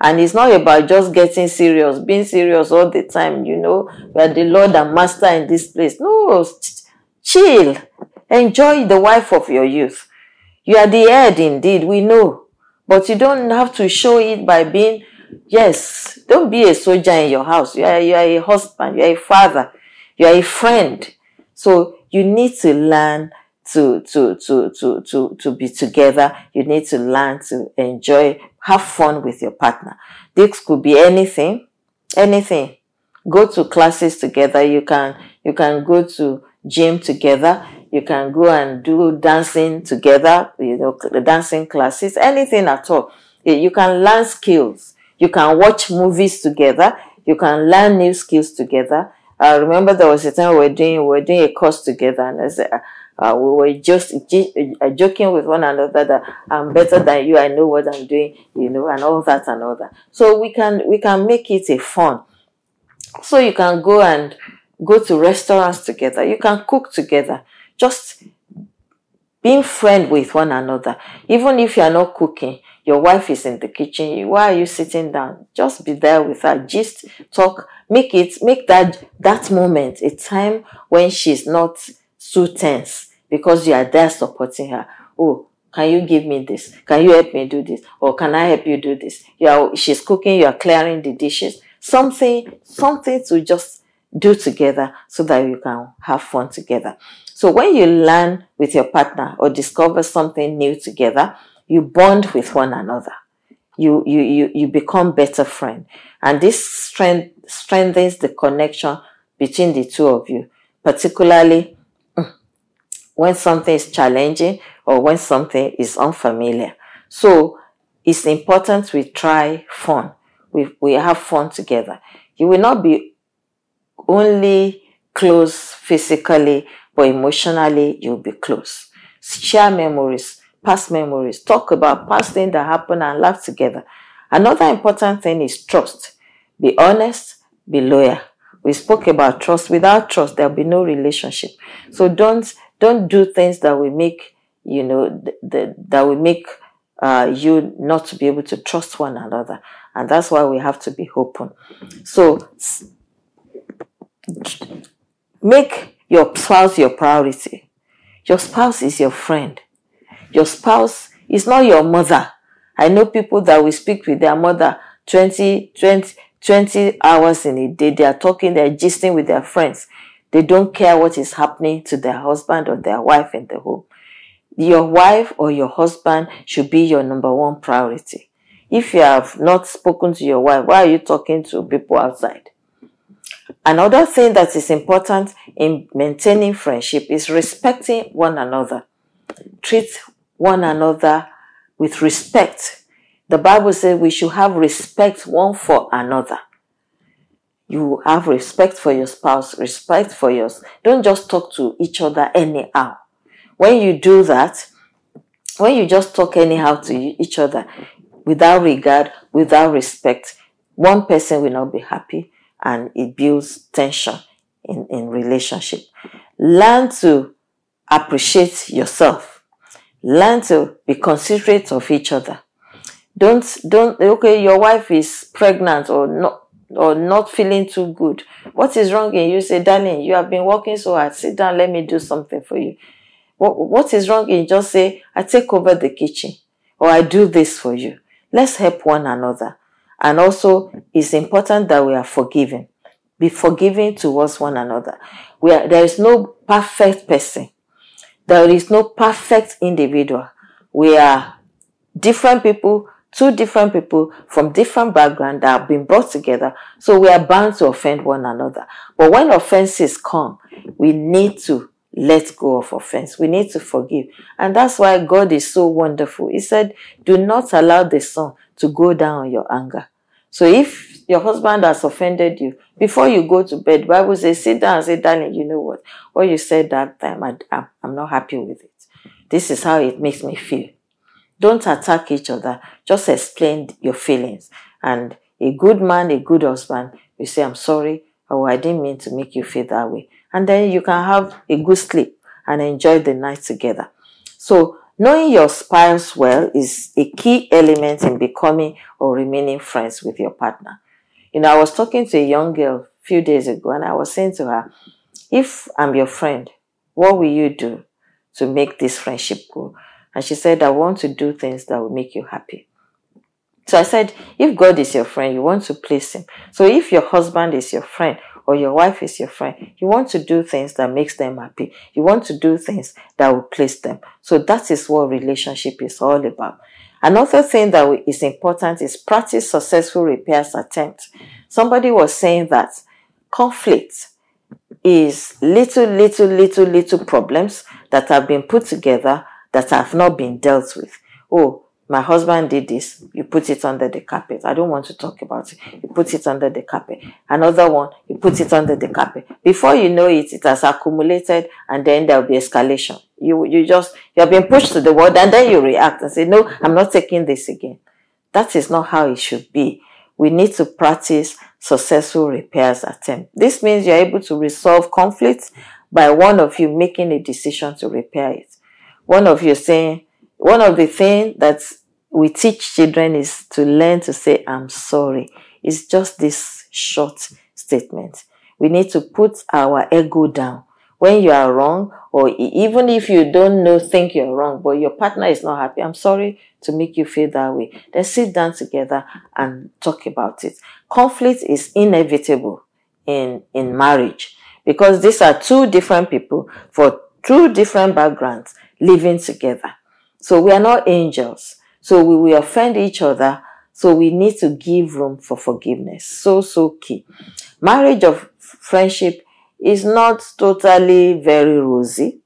And 0.00 0.18
it's 0.18 0.34
not 0.34 0.52
about 0.52 0.88
just 0.88 1.12
getting 1.12 1.48
serious, 1.48 1.98
being 2.00 2.24
serious 2.24 2.72
all 2.72 2.90
the 2.90 3.04
time, 3.04 3.44
you 3.44 3.56
know, 3.56 3.88
we 4.14 4.22
are 4.22 4.32
the 4.32 4.44
Lord 4.44 4.74
and 4.74 4.94
Master 4.94 5.26
in 5.26 5.46
this 5.46 5.68
place. 5.68 6.00
No, 6.00 6.44
chill. 7.22 7.76
Enjoy 8.28 8.86
the 8.86 8.98
wife 8.98 9.32
of 9.32 9.48
your 9.48 9.64
youth. 9.64 10.08
You 10.64 10.76
are 10.76 10.86
the 10.86 11.02
head 11.02 11.38
indeed, 11.38 11.84
we 11.84 12.00
know. 12.00 12.41
But 12.92 13.08
you 13.08 13.14
don't 13.16 13.48
have 13.48 13.74
to 13.76 13.88
show 13.88 14.18
it 14.18 14.44
by 14.44 14.64
being, 14.64 15.02
yes, 15.46 16.18
don't 16.28 16.50
be 16.50 16.64
a 16.64 16.74
soldier 16.74 17.12
in 17.12 17.30
your 17.30 17.42
house. 17.42 17.74
You 17.74 17.84
are, 17.84 17.98
you 17.98 18.14
are 18.14 18.20
a 18.20 18.36
husband, 18.36 18.98
you 18.98 19.04
are 19.04 19.12
a 19.12 19.16
father, 19.16 19.72
you 20.18 20.26
are 20.26 20.34
a 20.34 20.42
friend. 20.42 21.10
So 21.54 21.96
you 22.10 22.22
need 22.22 22.54
to 22.58 22.74
learn 22.74 23.30
to, 23.72 24.02
to, 24.02 24.36
to, 24.46 24.70
to, 24.78 25.00
to, 25.08 25.36
to 25.40 25.50
be 25.52 25.70
together. 25.70 26.36
You 26.52 26.64
need 26.64 26.86
to 26.88 26.98
learn 26.98 27.40
to 27.48 27.72
enjoy, 27.78 28.38
have 28.60 28.82
fun 28.82 29.22
with 29.22 29.40
your 29.40 29.52
partner. 29.52 29.98
This 30.34 30.60
could 30.60 30.82
be 30.82 30.98
anything, 30.98 31.68
anything. 32.14 32.76
Go 33.26 33.46
to 33.52 33.64
classes 33.64 34.18
together. 34.18 34.62
You 34.62 34.82
can, 34.82 35.16
you 35.42 35.54
can 35.54 35.82
go 35.82 36.04
to 36.04 36.44
gym 36.66 36.98
together 36.98 37.66
you 37.92 38.00
can 38.00 38.32
go 38.32 38.48
and 38.48 38.82
do 38.82 39.18
dancing 39.18 39.82
together, 39.82 40.50
you 40.58 40.78
know, 40.78 40.98
the 41.10 41.20
dancing 41.20 41.66
classes, 41.66 42.16
anything 42.16 42.66
at 42.66 42.88
all. 42.90 43.12
You 43.44 43.70
can 43.70 44.02
learn 44.02 44.24
skills. 44.24 44.94
You 45.18 45.28
can 45.28 45.58
watch 45.58 45.90
movies 45.90 46.40
together. 46.40 46.98
You 47.26 47.36
can 47.36 47.70
learn 47.70 47.98
new 47.98 48.14
skills 48.14 48.52
together. 48.52 49.12
I 49.38 49.56
remember 49.56 49.92
there 49.92 50.08
was 50.08 50.24
a 50.24 50.32
time 50.32 50.52
we 50.52 50.60
were 50.60 50.68
doing, 50.70 51.00
we 51.00 51.06
were 51.06 51.20
doing 51.20 51.42
a 51.42 51.52
course 51.52 51.82
together 51.82 52.22
and 52.22 52.40
I 52.40 52.48
said, 52.48 52.70
uh, 53.18 53.34
we 53.36 53.50
were 53.50 53.72
just 53.74 54.14
uh, 54.14 54.90
joking 54.90 55.32
with 55.32 55.44
one 55.44 55.62
another 55.62 56.04
that 56.06 56.22
I'm 56.50 56.72
better 56.72 56.98
than 56.98 57.26
you. 57.26 57.36
I 57.36 57.48
know 57.48 57.66
what 57.66 57.94
I'm 57.94 58.06
doing, 58.06 58.38
you 58.56 58.70
know, 58.70 58.88
and 58.88 59.02
all 59.02 59.20
that 59.22 59.46
and 59.48 59.62
all 59.62 59.76
that. 59.76 59.92
So 60.10 60.40
we 60.40 60.50
can, 60.54 60.80
we 60.88 60.96
can 60.96 61.26
make 61.26 61.50
it 61.50 61.68
a 61.68 61.78
fun. 61.78 62.22
So 63.22 63.38
you 63.38 63.52
can 63.52 63.82
go 63.82 64.00
and 64.00 64.34
go 64.84 65.02
to 65.02 65.18
restaurants 65.18 65.84
together. 65.84 66.24
You 66.24 66.38
can 66.38 66.64
cook 66.66 66.92
together 66.92 67.42
just 67.76 68.24
being 69.42 69.62
friend 69.62 70.10
with 70.10 70.34
one 70.34 70.52
another. 70.52 70.96
Even 71.28 71.58
if 71.58 71.76
you 71.76 71.82
are 71.82 71.90
not 71.90 72.14
cooking, 72.14 72.60
your 72.84 73.00
wife 73.00 73.30
is 73.30 73.44
in 73.46 73.58
the 73.58 73.68
kitchen. 73.68 74.28
Why 74.28 74.52
are 74.52 74.58
you 74.58 74.66
sitting 74.66 75.12
down? 75.12 75.46
Just 75.54 75.84
be 75.84 75.94
there 75.94 76.22
with 76.22 76.42
her. 76.42 76.64
Just 76.66 77.04
talk. 77.32 77.68
Make 77.88 78.14
it, 78.14 78.42
make 78.42 78.66
that, 78.68 79.04
that 79.20 79.50
moment 79.50 80.00
a 80.02 80.14
time 80.14 80.64
when 80.88 81.10
she's 81.10 81.46
not 81.46 81.76
so 82.16 82.46
tense 82.46 83.08
because 83.28 83.66
you 83.66 83.74
are 83.74 83.84
there 83.84 84.10
supporting 84.10 84.70
her. 84.70 84.86
Oh, 85.18 85.48
can 85.72 85.90
you 85.90 86.02
give 86.02 86.24
me 86.24 86.44
this? 86.44 86.74
Can 86.86 87.02
you 87.02 87.12
help 87.12 87.34
me 87.34 87.46
do 87.46 87.62
this? 87.62 87.82
Or 88.00 88.14
can 88.14 88.34
I 88.34 88.46
help 88.46 88.66
you 88.66 88.76
do 88.76 88.96
this? 88.96 89.24
You 89.38 89.48
are, 89.48 89.76
she's 89.76 90.00
cooking, 90.00 90.40
you 90.40 90.46
are 90.46 90.56
clearing 90.56 91.02
the 91.02 91.12
dishes. 91.12 91.60
Something, 91.80 92.58
something 92.62 93.24
to 93.28 93.40
just 93.40 93.81
do 94.16 94.34
together 94.34 94.94
so 95.08 95.22
that 95.24 95.46
you 95.46 95.58
can 95.62 95.88
have 96.00 96.22
fun 96.22 96.48
together. 96.50 96.96
So 97.34 97.50
when 97.50 97.74
you 97.74 97.86
learn 97.86 98.46
with 98.58 98.74
your 98.74 98.84
partner 98.84 99.34
or 99.38 99.50
discover 99.50 100.02
something 100.02 100.56
new 100.58 100.78
together, 100.78 101.36
you 101.66 101.82
bond 101.82 102.26
with 102.26 102.54
one 102.54 102.72
another. 102.72 103.12
You, 103.78 104.04
you, 104.06 104.20
you, 104.20 104.50
you 104.54 104.68
become 104.68 105.14
better 105.14 105.44
friend. 105.44 105.86
And 106.20 106.40
this 106.40 106.64
strength, 106.66 107.48
strengthens 107.48 108.18
the 108.18 108.28
connection 108.28 108.98
between 109.38 109.72
the 109.72 109.84
two 109.84 110.06
of 110.08 110.28
you, 110.28 110.50
particularly 110.84 111.76
mm, 112.16 112.32
when 113.14 113.34
something 113.34 113.74
is 113.74 113.90
challenging 113.90 114.60
or 114.84 115.00
when 115.00 115.16
something 115.18 115.72
is 115.78 115.96
unfamiliar. 115.96 116.74
So 117.08 117.58
it's 118.04 118.26
important 118.26 118.92
we 118.92 119.04
try 119.04 119.64
fun. 119.70 120.12
We, 120.52 120.76
we 120.80 120.92
have 120.92 121.18
fun 121.18 121.50
together. 121.50 122.00
You 122.36 122.48
will 122.48 122.58
not 122.58 122.82
be 122.82 123.11
only 124.08 124.82
close 125.14 125.72
physically 125.72 126.66
but 126.94 127.08
emotionally 127.08 127.98
you'll 128.00 128.18
be 128.18 128.32
close. 128.32 128.88
Share 129.20 129.70
memories, 129.70 130.40
past 130.64 130.90
memories, 130.90 131.42
talk 131.42 131.70
about 131.70 132.08
past 132.08 132.32
things 132.32 132.52
that 132.52 132.66
happened 132.66 133.02
and 133.02 133.20
laugh 133.20 133.44
together. 133.44 133.84
Another 134.30 134.66
important 134.66 135.22
thing 135.22 135.42
is 135.42 135.64
trust. 135.64 136.12
Be 136.60 136.76
honest, 136.78 137.36
be 137.68 137.80
loyal. 137.80 138.18
We 138.62 138.72
spoke 138.72 139.06
about 139.06 139.40
trust. 139.40 139.70
Without 139.70 140.08
trust, 140.10 140.36
there'll 140.36 140.54
be 140.54 140.64
no 140.64 140.84
relationship. 140.84 141.50
So 141.90 142.08
don't 142.08 142.52
don't 142.78 143.08
do 143.08 143.24
things 143.24 143.60
that 143.60 143.72
will 143.72 143.90
make 143.90 144.34
you 144.64 144.82
know 144.82 145.08
the, 145.08 145.34
the, 145.42 145.74
that 145.88 146.02
will 146.02 146.20
make 146.20 146.46
uh, 147.00 147.32
you 147.34 147.74
not 147.78 148.06
to 148.06 148.16
be 148.16 148.26
able 148.26 148.44
to 148.44 148.56
trust 148.56 148.98
one 148.98 149.16
another, 149.16 149.60
and 149.94 150.08
that's 150.08 150.30
why 150.30 150.44
we 150.44 150.58
have 150.58 150.78
to 150.80 150.90
be 150.90 151.10
open. 151.16 151.50
So 152.04 152.48
make 155.42 155.98
your 156.08 156.34
spouse 156.36 156.78
your 156.78 156.90
priority. 156.90 157.68
Your 158.26 158.38
spouse 158.38 158.82
is 158.82 159.00
your 159.00 159.10
friend. 159.10 159.60
Your 160.30 160.46
spouse 160.46 161.10
is 161.28 161.46
not 161.46 161.64
your 161.64 161.82
mother. 161.82 162.30
I 162.78 162.88
know 162.88 163.06
people 163.06 163.40
that 163.42 163.62
will 163.62 163.72
speak 163.72 164.06
with 164.06 164.20
their 164.20 164.36
mother 164.36 164.78
20, 165.06 165.72
20, 165.78 166.14
20 166.40 166.98
hours 167.02 167.44
in 167.46 167.58
a 167.58 167.68
day. 167.72 167.90
They 167.90 168.04
are 168.04 168.18
talking, 168.18 168.54
they're 168.54 168.70
gisting 168.70 169.14
with 169.14 169.26
their 169.26 169.42
friends. 169.42 169.88
They 170.30 170.42
don't 170.42 170.74
care 170.74 170.96
what 170.96 171.18
is 171.18 171.34
happening 171.34 171.84
to 171.84 171.96
their 171.96 172.18
husband 172.18 172.68
or 172.68 172.76
their 172.76 173.02
wife 173.02 173.34
in 173.34 173.46
the 173.46 173.58
home. 173.58 173.84
Your 174.56 174.84
wife 174.84 175.32
or 175.38 175.50
your 175.50 175.68
husband 175.68 176.28
should 176.46 176.70
be 176.70 176.82
your 176.84 177.02
number 177.02 177.34
one 177.34 177.60
priority. 177.60 178.30
If 178.70 178.94
you 178.94 179.00
have 179.00 179.38
not 179.38 179.66
spoken 179.66 180.14
to 180.14 180.24
your 180.24 180.40
wife, 180.40 180.64
why 180.66 180.84
are 180.84 180.90
you 180.90 180.98
talking 180.98 181.42
to 181.44 181.62
people 181.64 181.98
outside? 181.98 182.50
Another 183.64 184.04
thing 184.06 184.32
that 184.32 184.56
is 184.56 184.70
important 184.70 185.34
in 185.56 185.86
maintaining 185.94 186.52
friendship 186.52 187.06
is 187.08 187.30
respecting 187.30 188.04
one 188.12 188.36
another. 188.36 188.86
Treat 189.60 190.00
one 190.36 190.64
another 190.64 191.28
with 191.78 192.02
respect. 192.02 192.82
The 193.28 193.38
Bible 193.38 193.72
says 193.72 194.00
we 194.00 194.10
should 194.10 194.32
have 194.32 194.56
respect 194.56 195.28
one 195.28 195.54
for 195.54 195.88
another. 195.92 196.38
You 197.68 198.02
have 198.04 198.26
respect 198.26 198.74
for 198.74 198.92
your 198.92 199.06
spouse, 199.06 199.56
respect 199.58 200.10
for 200.10 200.30
yours. 200.30 200.62
Don't 200.82 201.04
just 201.04 201.30
talk 201.30 201.54
to 201.54 201.76
each 201.78 202.00
other 202.00 202.32
anyhow. 202.34 202.96
When 203.56 203.80
you 203.80 203.96
do 203.96 204.24
that, 204.24 204.66
when 205.58 205.76
you 205.76 205.86
just 205.86 206.16
talk 206.16 206.36
anyhow 206.36 206.80
to 206.80 206.94
each 206.94 207.38
other 207.38 207.66
without 208.24 208.62
regard, 208.62 209.12
without 209.32 209.72
respect, 209.72 210.34
one 210.74 211.06
person 211.06 211.42
will 211.42 211.52
not 211.52 211.72
be 211.72 211.78
happy 211.78 212.31
and 212.62 212.90
it 212.94 213.16
builds 213.16 213.64
tension 213.72 214.14
in, 214.64 214.86
in 214.90 215.08
relationship. 215.08 215.80
Learn 216.38 216.90
to 217.00 217.34
appreciate 217.90 218.68
yourself. 218.70 219.44
Learn 220.02 220.40
to 220.42 220.76
be 220.86 220.94
considerate 220.96 221.70
of 221.72 221.90
each 221.90 222.12
other. 222.12 222.40
Don't 223.16 223.46
don't 223.68 224.00
okay, 224.00 224.42
your 224.42 224.58
wife 224.58 224.90
is 224.90 225.30
pregnant 225.32 225.90
or 225.90 226.06
not 226.06 226.42
or 226.70 226.94
not 226.94 227.30
feeling 227.30 227.68
too 227.68 227.92
good. 227.92 228.22
What 228.52 228.76
is 228.76 228.92
wrong 228.92 229.14
in 229.14 229.30
you? 229.30 229.40
Say, 229.40 229.62
darling, 229.62 230.00
you 230.00 230.14
have 230.14 230.30
been 230.30 230.44
working 230.44 230.76
so 230.76 230.94
hard. 230.94 231.14
Sit 231.14 231.36
down, 231.36 231.58
let 231.58 231.70
me 231.70 231.86
do 231.86 231.98
something 231.98 232.40
for 232.40 232.56
you. 232.56 232.76
What, 233.36 233.58
what 233.58 233.92
is 233.92 234.08
wrong 234.08 234.30
in 234.30 234.46
just 234.46 234.70
say, 234.72 235.02
I 235.14 235.22
take 235.24 235.52
over 235.52 235.74
the 235.74 235.90
kitchen 235.90 236.32
or 236.78 236.88
I 236.88 237.02
do 237.02 237.26
this 237.26 237.58
for 237.58 237.74
you. 237.74 237.98
Let's 238.32 238.56
help 238.56 238.86
one 238.86 239.06
another. 239.06 239.58
And 240.02 240.18
also, 240.18 240.72
it's 240.92 241.14
important 241.14 241.68
that 241.68 241.86
we 241.86 241.94
are 241.94 242.04
forgiving. 242.04 242.66
Be 243.18 243.28
forgiving 243.28 243.94
towards 243.94 244.40
one 244.40 244.56
another. 244.56 244.98
We 245.40 245.52
are, 245.52 245.68
there 245.68 245.84
is 245.84 246.00
no 246.00 246.26
perfect 246.26 247.06
person. 247.06 247.50
There 248.26 248.50
is 248.50 248.68
no 248.68 248.84
perfect 248.84 249.58
individual. 249.60 250.28
We 250.72 250.98
are 250.98 251.34
different 251.96 252.42
people, 252.42 252.88
two 253.12 253.30
different 253.36 253.72
people 253.72 254.12
from 254.26 254.52
different 254.52 254.92
backgrounds 254.92 255.42
that 255.42 255.60
have 255.60 255.68
been 255.68 255.84
brought 255.84 256.10
together. 256.10 256.52
So 256.80 256.98
we 256.98 257.08
are 257.08 257.24
bound 257.24 257.54
to 257.56 257.66
offend 257.66 258.04
one 258.04 258.24
another. 258.24 258.66
But 258.96 259.12
when 259.12 259.30
offenses 259.30 259.96
come, 259.98 260.38
we 260.76 260.92
need 260.92 261.38
to 261.40 261.70
let 261.94 262.34
go 262.36 262.58
of 262.58 262.72
offense. 262.72 263.18
We 263.20 263.28
need 263.28 263.50
to 263.50 263.60
forgive. 263.60 264.06
And 264.38 264.56
that's 264.56 264.78
why 264.78 265.04
God 265.04 265.30
is 265.30 265.52
so 265.52 265.68
wonderful. 265.68 266.28
He 266.28 266.40
said, 266.40 266.74
do 267.04 267.18
not 267.18 267.52
allow 267.52 267.84
the 267.84 268.00
sun 268.00 268.32
to 268.56 268.68
go 268.68 268.94
down 268.94 269.26
on 269.26 269.30
your 269.30 269.52
anger. 269.52 269.88
So 270.32 270.46
if 270.46 271.06
your 271.06 271.20
husband 271.20 271.62
has 271.62 271.84
offended 271.84 272.40
you, 272.40 272.56
before 272.78 273.06
you 273.06 273.28
go 273.28 273.42
to 273.42 273.58
bed, 273.58 273.86
Bible 273.86 274.16
says, 274.16 274.42
sit 274.42 274.62
down 274.62 274.78
and 274.78 274.84
say, 274.84 274.98
darling, 274.98 275.34
you 275.34 275.44
know 275.44 275.60
what? 275.60 275.82
What 276.14 276.22
you 276.22 276.38
said 276.38 276.70
that 276.70 276.98
time, 276.98 277.22
I, 277.22 277.66
I'm 277.82 277.94
not 277.94 278.08
happy 278.08 278.38
with 278.38 278.64
it. 278.64 278.72
This 279.28 279.50
is 279.50 279.62
how 279.62 279.78
it 279.80 280.00
makes 280.00 280.22
me 280.22 280.34
feel. 280.34 280.70
Don't 281.38 281.66
attack 281.66 282.10
each 282.10 282.30
other. 282.30 282.62
Just 282.86 283.10
explain 283.10 283.68
your 283.82 283.92
feelings. 283.92 284.48
And 284.82 285.18
a 285.38 285.52
good 285.52 285.82
man, 285.82 286.10
a 286.10 286.18
good 286.18 286.44
husband, 286.44 286.92
you 287.18 287.26
say, 287.26 287.42
I'm 287.44 287.54
sorry. 287.54 288.04
Oh, 288.30 288.46
I 288.46 288.56
didn't 288.56 288.80
mean 288.80 288.96
to 288.98 289.14
make 289.14 289.34
you 289.34 289.44
feel 289.44 289.66
that 289.66 289.90
way. 289.90 290.08
And 290.32 290.48
then 290.48 290.72
you 290.72 290.80
can 290.80 291.04
have 291.04 291.42
a 291.46 291.62
good 291.62 291.76
sleep 291.76 292.18
and 292.46 292.62
enjoy 292.62 293.00
the 293.00 293.12
night 293.12 293.42
together. 293.42 293.90
So 294.38 294.78
Knowing 294.98 295.32
your 295.32 295.48
spouse 295.48 296.14
well 296.14 296.50
is 296.54 296.92
a 296.96 297.10
key 297.12 297.50
element 297.50 298.02
in 298.02 298.18
becoming 298.18 298.76
or 298.98 299.14
remaining 299.14 299.58
friends 299.58 300.02
with 300.02 300.18
your 300.18 300.30
partner. 300.30 300.80
You 301.32 301.40
know, 301.40 301.54
I 301.54 301.58
was 301.58 301.74
talking 301.74 302.06
to 302.08 302.18
a 302.18 302.26
young 302.26 302.52
girl 302.52 302.80
a 302.80 302.86
few 303.02 303.22
days 303.22 303.48
ago 303.48 303.70
and 303.70 303.84
I 303.84 303.94
was 303.94 304.12
saying 304.12 304.36
to 304.36 304.46
her, 304.46 304.72
if 305.30 305.66
I'm 305.78 305.94
your 305.94 306.06
friend, 306.06 306.50
what 306.94 307.18
will 307.18 307.30
you 307.30 307.48
do 307.48 307.84
to 308.34 308.46
make 308.46 308.78
this 308.78 308.98
friendship 308.98 309.38
grow? 309.50 309.74
And 310.14 310.22
she 310.22 310.34
said, 310.34 310.62
I 310.62 310.70
want 310.70 310.98
to 310.98 311.08
do 311.08 311.32
things 311.32 311.64
that 311.66 311.80
will 311.80 311.90
make 311.90 312.14
you 312.14 312.26
happy. 312.30 312.68
So 313.66 313.78
I 313.78 313.84
said, 313.84 314.12
if 314.38 314.54
God 314.56 314.78
is 314.78 314.94
your 314.94 315.04
friend, 315.04 315.32
you 315.32 315.40
want 315.40 315.64
to 315.64 315.74
please 315.74 316.12
him. 316.12 316.24
So 316.50 316.66
if 316.66 316.92
your 316.92 317.06
husband 317.06 317.54
is 317.54 317.72
your 317.72 317.82
friend, 317.82 318.18
or 318.46 318.54
your 318.54 318.72
wife 318.72 319.02
is 319.02 319.18
your 319.18 319.28
friend, 319.28 319.72
you 319.78 319.86
want 319.86 320.08
to 320.10 320.22
do 320.22 320.42
things 320.42 320.74
that 320.74 320.92
makes 320.92 321.16
them 321.16 321.38
happy. 321.38 321.72
You 321.94 322.02
want 322.02 322.24
to 322.24 322.38
do 322.38 322.58
things 322.58 322.94
that 323.16 323.28
will 323.28 323.42
please 323.42 323.80
them. 323.80 324.00
So 324.20 324.38
that 324.38 324.70
is 324.70 324.88
what 324.88 325.08
relationship 325.08 325.80
is 325.80 326.00
all 326.00 326.24
about. 326.24 326.60
Another 327.02 327.42
thing 327.42 327.70
that 327.72 328.04
is 328.06 328.22
important 328.22 328.80
is 328.80 328.96
practice 328.96 329.50
successful 329.50 330.04
repairs 330.04 330.54
attempt. 330.54 331.08
Somebody 331.48 331.90
was 331.90 332.14
saying 332.14 332.48
that 332.48 332.70
conflict 333.30 334.08
is 334.84 335.36
little, 335.42 335.86
little, 335.86 336.26
little, 336.26 336.64
little 336.66 337.04
problems 337.04 337.64
that 337.90 338.08
have 338.08 338.28
been 338.28 338.42
put 338.42 338.66
together 338.66 339.24
that 339.52 339.70
have 339.70 339.94
not 339.94 340.16
been 340.16 340.38
dealt 340.38 340.76
with. 340.76 340.98
Oh, 341.30 341.61
my 341.88 342.00
husband 342.00 342.48
did 342.48 342.68
this, 342.68 343.04
you 343.12 343.24
put 343.24 343.50
it 343.50 343.64
under 343.64 343.88
the 343.88 344.00
carpet. 344.00 344.42
I 344.44 344.54
don't 344.54 344.70
want 344.70 344.86
to 344.86 344.96
talk 344.96 345.20
about 345.20 345.52
it. 345.52 345.58
You 345.82 345.88
put 345.88 346.14
it 346.14 346.26
under 346.26 346.48
the 346.48 346.62
carpet. 346.62 347.02
Another 347.28 347.70
one, 347.70 347.90
you 348.08 348.16
put 348.16 348.40
it 348.40 348.52
under 348.52 348.76
the 348.76 348.88
carpet. 348.88 349.26
Before 349.42 349.74
you 349.74 349.88
know 349.88 350.08
it, 350.08 350.32
it 350.32 350.42
has 350.44 350.64
accumulated 350.64 351.48
and 351.68 351.84
then 351.84 352.06
there'll 352.06 352.26
be 352.26 352.36
escalation. 352.36 353.02
You, 353.20 353.44
you 353.44 353.66
just, 353.66 353.94
you're 354.16 354.26
being 354.26 354.44
pushed 354.46 354.72
to 354.72 354.80
the 354.80 354.92
wall 354.92 355.16
and 355.16 355.32
then 355.32 355.50
you 355.50 355.60
react 355.60 356.02
and 356.02 356.10
say, 356.10 356.24
no, 356.24 356.50
I'm 356.62 356.74
not 356.74 356.92
taking 356.92 357.26
this 357.26 357.48
again. 357.48 357.78
That 358.32 358.56
is 358.56 358.70
not 358.70 358.88
how 358.88 359.10
it 359.10 359.18
should 359.18 359.52
be. 359.52 359.82
We 360.16 360.30
need 360.30 360.54
to 360.54 360.64
practice 360.64 361.36
successful 361.58 362.28
repairs 362.28 362.84
attempt. 362.84 363.30
This 363.34 363.62
means 363.62 363.86
you're 363.86 363.96
able 363.96 364.20
to 364.20 364.38
resolve 364.38 364.90
conflicts 364.90 365.52
by 365.90 366.10
one 366.10 366.40
of 366.40 366.58
you 366.58 366.74
making 366.74 367.12
a 367.12 367.18
decision 367.18 367.76
to 367.76 367.88
repair 367.88 368.32
it. 368.32 368.56
One 369.04 369.26
of 369.26 369.42
you 369.42 369.54
saying, 369.54 370.06
one 370.42 370.60
of 370.60 370.76
the 370.76 370.88
things 370.88 371.36
that 371.38 371.62
we 372.10 372.28
teach 372.28 372.74
children 372.74 373.14
is 373.14 373.46
to 373.50 373.64
learn 373.64 374.00
to 374.00 374.12
say, 374.12 374.42
I'm 374.44 374.68
sorry. 374.68 375.28
It's 375.62 375.86
just 375.86 376.18
this 376.18 376.66
short 376.68 377.28
statement. 377.54 378.24
We 378.58 378.68
need 378.68 378.90
to 378.90 379.02
put 379.02 379.44
our 379.52 379.86
ego 379.92 380.26
down. 380.26 380.64
When 380.98 381.22
you 381.22 381.30
are 381.30 381.52
wrong, 381.52 381.92
or 382.10 382.28
even 382.28 382.88
if 382.88 383.08
you 383.08 383.30
don't 383.30 383.62
know, 383.62 383.78
think 383.78 384.16
you're 384.16 384.34
wrong, 384.34 384.60
but 384.62 384.72
your 384.72 384.90
partner 384.90 385.26
is 385.26 385.44
not 385.44 385.60
happy, 385.60 385.80
I'm 385.80 385.94
sorry 385.94 386.40
to 386.62 386.72
make 386.72 386.96
you 386.96 387.04
feel 387.04 387.30
that 387.30 387.54
way. 387.54 387.70
Then 387.92 388.02
sit 388.02 388.34
down 388.34 388.54
together 388.54 389.04
and 389.36 389.70
talk 389.80 390.06
about 390.06 390.42
it. 390.42 390.54
Conflict 390.88 391.44
is 391.44 391.70
inevitable 391.76 392.64
in, 393.06 393.44
in 393.54 393.76
marriage 393.76 394.36
because 394.64 395.02
these 395.02 395.22
are 395.22 395.40
two 395.40 395.70
different 395.70 396.10
people 396.10 396.50
for 396.72 397.00
two 397.22 397.52
different 397.52 397.94
backgrounds 397.94 398.56
living 398.80 399.20
together. 399.20 399.74
So 400.22 400.40
we 400.40 400.52
are 400.52 400.60
not 400.60 400.88
angels. 400.88 401.56
So 401.80 402.02
we 402.02 402.16
will 402.16 402.38
offend 402.38 402.76
each 402.76 403.02
other. 403.02 403.42
So 403.72 403.94
we 403.94 404.10
need 404.10 404.36
to 404.38 404.50
give 404.50 404.94
room 404.94 405.18
for 405.18 405.36
forgiveness. 405.36 406.06
So, 406.06 406.40
so 406.40 406.76
key. 406.80 407.04
Marriage 407.60 408.04
of 408.04 408.30
friendship 408.38 409.24
is 409.62 409.84
not 409.84 410.24
totally 410.38 411.20
very 411.20 411.58
rosy 411.58 412.20